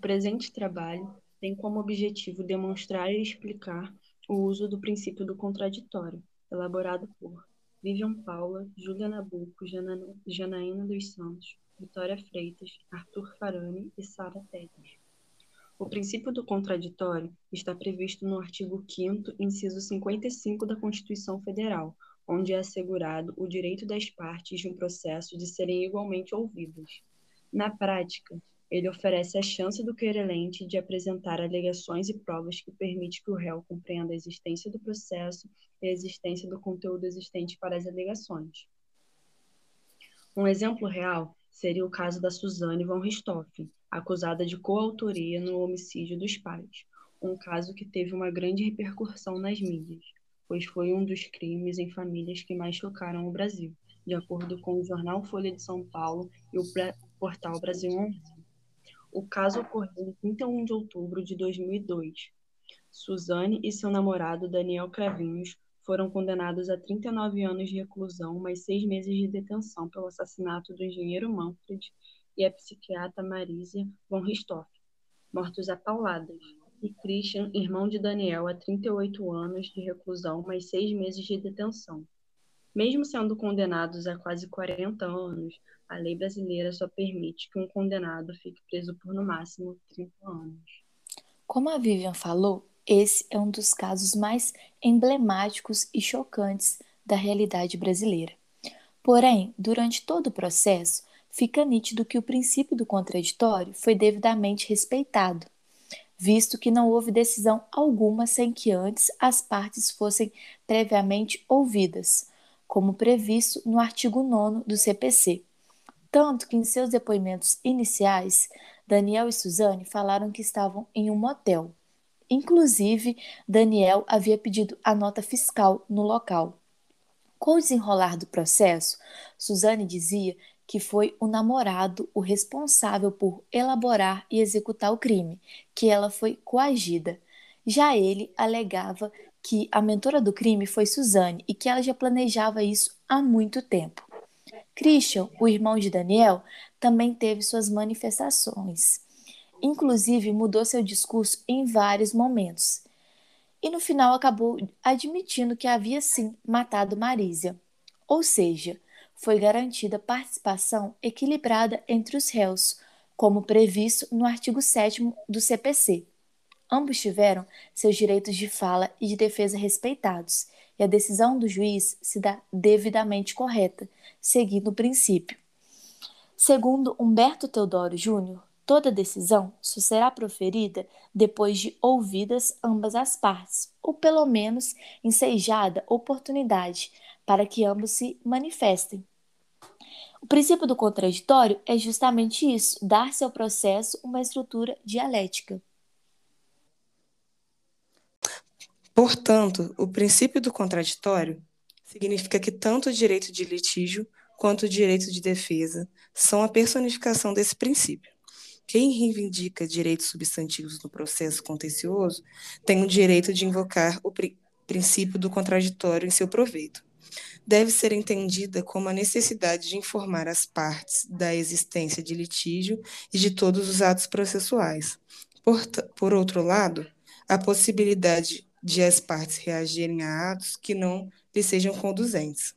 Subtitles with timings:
[0.00, 3.94] presente trabalho tem como objetivo demonstrar e explicar
[4.28, 7.46] o uso do princípio do contraditório, elaborado por
[7.82, 9.66] Vivian Paula, Júlia Nabuco,
[10.26, 14.98] Janaína dos Santos, Vitória Freitas, Arthur Farani e Sara Tedes.
[15.78, 21.96] O princípio do contraditório está previsto no artigo 5 inciso 55 da Constituição Federal,
[22.28, 27.00] onde é assegurado o direito das partes de um processo de serem igualmente ouvidas.
[27.50, 28.40] Na prática,
[28.70, 33.34] ele oferece a chance do querelente de apresentar alegações e provas que permite que o
[33.34, 35.48] réu compreenda a existência do processo
[35.82, 38.68] e a existência do conteúdo existente para as alegações.
[40.36, 46.16] Um exemplo real seria o caso da Suzane von Richthofen, acusada de coautoria no homicídio
[46.16, 46.84] dos pais,
[47.20, 50.04] um caso que teve uma grande repercussão nas mídias,
[50.46, 53.74] pois foi um dos crimes em famílias que mais chocaram o Brasil,
[54.06, 56.62] de acordo com o jornal Folha de São Paulo e o
[57.18, 58.39] portal Brasil Online.
[59.12, 62.30] O caso ocorreu em 31 de outubro de 2002.
[62.90, 68.84] Suzane e seu namorado Daniel Cravinhos foram condenados a 39 anos de reclusão, mais seis
[68.84, 71.92] meses de detenção pelo assassinato do engenheiro Manfred
[72.36, 74.80] e a psiquiatra Marisa von Richthofen,
[75.32, 76.40] mortos a pauladas,
[76.82, 82.06] e Christian, irmão de Daniel, a 38 anos de reclusão, mais seis meses de detenção.
[82.74, 88.32] Mesmo sendo condenados a quase 40 anos, a lei brasileira só permite que um condenado
[88.34, 90.84] fique preso por no máximo 30 anos.
[91.46, 97.76] Como a Vivian falou, esse é um dos casos mais emblemáticos e chocantes da realidade
[97.76, 98.32] brasileira.
[99.02, 105.46] Porém, durante todo o processo, fica nítido que o princípio do contraditório foi devidamente respeitado,
[106.16, 110.32] visto que não houve decisão alguma sem que antes as partes fossem
[110.66, 112.29] previamente ouvidas,
[112.70, 115.42] como previsto no artigo 9 do CPC.
[116.08, 118.48] Tanto que em seus depoimentos iniciais,
[118.86, 121.72] Daniel e Suzane falaram que estavam em um motel.
[122.30, 123.16] Inclusive,
[123.48, 126.60] Daniel havia pedido a nota fiscal no local.
[127.40, 128.98] Com o desenrolar do processo,
[129.36, 135.40] Suzane dizia que foi o namorado o responsável por elaborar e executar o crime,
[135.74, 137.18] que ela foi coagida.
[137.66, 139.10] Já ele alegava
[139.42, 143.62] que a mentora do crime foi Suzane e que ela já planejava isso há muito
[143.62, 144.06] tempo.
[144.74, 146.42] Christian, o irmão de Daniel,
[146.78, 149.00] também teve suas manifestações.
[149.62, 152.82] Inclusive, mudou seu discurso em vários momentos.
[153.62, 157.60] E no final acabou admitindo que havia sim matado Marísia.
[158.08, 158.80] Ou seja,
[159.14, 162.80] foi garantida participação equilibrada entre os réus,
[163.16, 166.06] como previsto no artigo 7 do CPC.
[166.70, 167.44] Ambos tiveram
[167.74, 170.46] seus direitos de fala e de defesa respeitados,
[170.78, 173.88] e a decisão do juiz se dá devidamente correta,
[174.20, 175.36] seguindo o princípio.
[176.36, 183.72] Segundo Humberto Teodoro Júnior, toda decisão só será proferida depois de ouvidas ambas as partes,
[183.82, 186.92] ou pelo menos ensejada oportunidade
[187.26, 189.04] para que ambos se manifestem.
[190.22, 195.60] O princípio do contraditório é justamente isso: dar-se ao processo uma estrutura dialética.
[199.00, 201.42] Portanto, o princípio do contraditório
[201.86, 204.06] significa que tanto o direito de litígio
[204.36, 208.12] quanto o direito de defesa são a personificação desse princípio.
[208.66, 212.22] Quem reivindica direitos substantivos no processo contencioso
[212.66, 216.84] tem o direito de invocar o pri princípio do contraditório em seu proveito
[217.46, 222.78] deve ser entendida como a necessidade de informar as partes da existência de litígio
[223.10, 224.98] e de todos os atos processuais.
[225.42, 226.86] Por, por outro lado,
[227.26, 232.54] a possibilidade de as partes reagirem a atos que não lhes sejam conduzentes.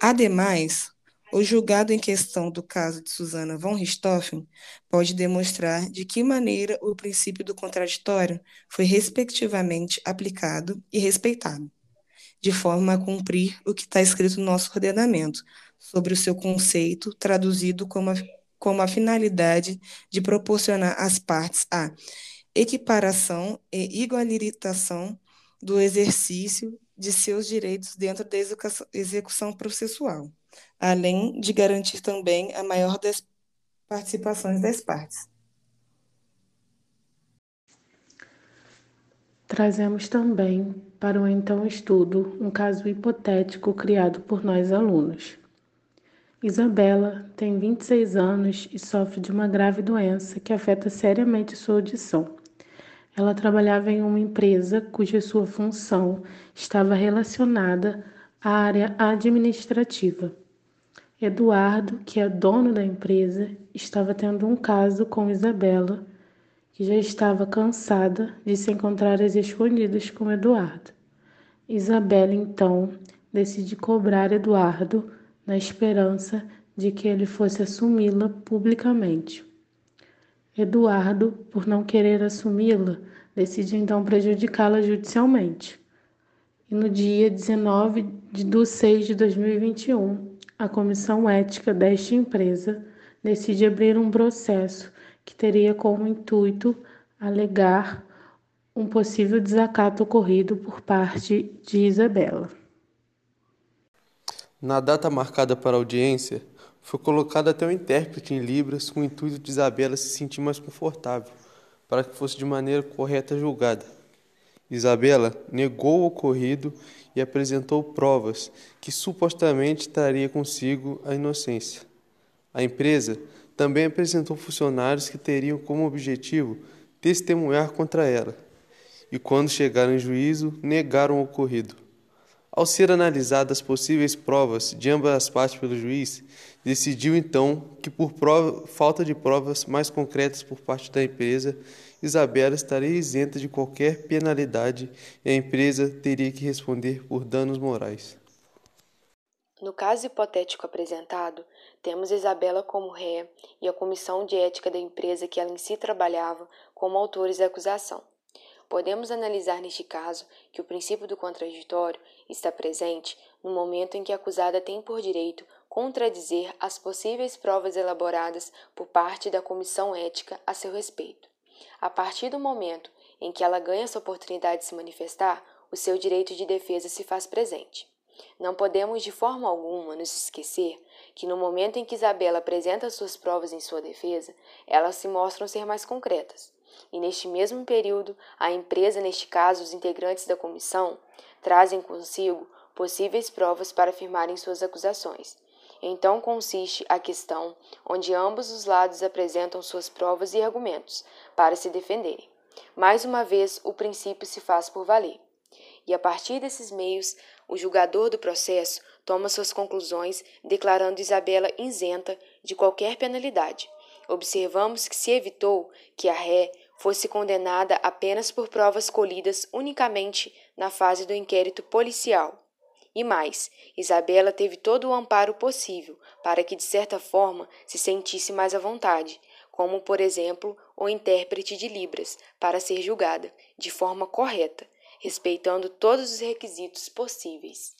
[0.00, 0.90] Ademais,
[1.32, 4.46] o julgado em questão do caso de Susana von Richthofen
[4.88, 11.70] pode demonstrar de que maneira o princípio do contraditório foi respectivamente aplicado e respeitado
[12.42, 15.44] de forma a cumprir o que está escrito no nosso ordenamento,
[15.78, 18.14] sobre o seu conceito, traduzido como a,
[18.58, 19.80] como a finalidade
[20.10, 21.90] de proporcionar às partes a
[22.54, 25.18] equiparação e igualitação
[25.62, 28.36] do exercício de seus direitos dentro da
[28.92, 30.30] execução processual,
[30.78, 33.26] além de garantir também a maior das
[33.88, 35.28] participações das partes.
[39.46, 45.38] Trazemos também para o então estudo um caso hipotético criado por nós alunos.
[46.42, 52.41] Isabela tem 26 anos e sofre de uma grave doença que afeta seriamente sua audição.
[53.14, 56.22] Ela trabalhava em uma empresa cuja sua função
[56.54, 58.04] estava relacionada
[58.40, 60.32] à área administrativa.
[61.20, 66.06] Eduardo, que é dono da empresa, estava tendo um caso com Isabela
[66.72, 70.90] que já estava cansada de se encontrar às escondidas com Eduardo.
[71.68, 72.94] Isabela, então,
[73.32, 75.12] decide cobrar Eduardo
[75.46, 76.42] na esperança
[76.74, 79.44] de que ele fosse assumi-la publicamente.
[80.56, 82.98] Eduardo, por não querer assumi-la,
[83.34, 85.80] decide então prejudicá-la judicialmente.
[86.70, 92.84] E no dia 19 de 6 de 2021, a comissão ética desta empresa
[93.22, 94.92] decide abrir um processo
[95.24, 96.76] que teria como intuito
[97.18, 98.04] alegar
[98.74, 102.50] um possível desacato ocorrido por parte de Isabela.
[104.60, 106.42] Na data marcada para audiência,
[106.82, 110.58] foi colocado até um intérprete em Libras com o intuito de Isabela se sentir mais
[110.58, 111.32] confortável,
[111.88, 113.84] para que fosse de maneira correta julgada.
[114.70, 116.72] Isabela negou o ocorrido
[117.14, 118.50] e apresentou provas
[118.80, 121.82] que supostamente traria consigo a inocência.
[122.52, 123.18] A empresa
[123.56, 126.56] também apresentou funcionários que teriam como objetivo
[127.00, 128.36] testemunhar contra ela,
[129.10, 131.81] e quando chegaram em juízo, negaram o ocorrido.
[132.54, 136.22] Ao ser analisadas as possíveis provas de ambas as partes pelo juiz,
[136.62, 141.56] decidiu então que, por prova, falta de provas mais concretas por parte da empresa,
[142.02, 144.90] Isabela estaria isenta de qualquer penalidade
[145.24, 148.18] e a empresa teria que responder por danos morais.
[149.62, 151.42] No caso hipotético apresentado,
[151.82, 153.30] temos Isabela como ré
[153.62, 157.46] e a comissão de ética da empresa que ela em si trabalhava como autores da
[157.46, 158.02] acusação.
[158.72, 164.14] Podemos analisar neste caso que o princípio do contraditório está presente no momento em que
[164.14, 170.40] a acusada tem por direito contradizer as possíveis provas elaboradas por parte da comissão ética
[170.46, 171.28] a seu respeito.
[171.82, 172.90] A partir do momento
[173.20, 177.04] em que ela ganha essa oportunidade de se manifestar, o seu direito de defesa se
[177.04, 177.86] faz presente.
[178.40, 180.82] Não podemos de forma alguma nos esquecer
[181.14, 184.34] que no momento em que Isabela apresenta suas provas em sua defesa,
[184.66, 186.51] elas se mostram ser mais concretas.
[186.92, 190.98] E neste mesmo período, a empresa, neste caso os integrantes da comissão,
[191.40, 195.36] trazem consigo possíveis provas para afirmarem suas acusações.
[195.82, 201.04] Então consiste a questão onde ambos os lados apresentam suas provas e argumentos
[201.34, 202.28] para se defenderem.
[202.76, 205.20] Mais uma vez, o princípio se faz por valer
[205.86, 207.16] e a partir desses meios,
[207.48, 213.68] o julgador do processo toma suas conclusões, declarando Isabela isenta de qualquer penalidade.
[214.08, 220.68] Observamos que se evitou que a ré fosse condenada apenas por provas colhidas unicamente na
[220.68, 222.44] fase do inquérito policial.
[222.92, 228.32] E mais, Isabela teve todo o amparo possível para que, de certa forma, se sentisse
[228.32, 229.20] mais à vontade,
[229.52, 234.68] como, por exemplo, o intérprete de Libras, para ser julgada, de forma correta,
[234.98, 237.76] respeitando todos os requisitos possíveis.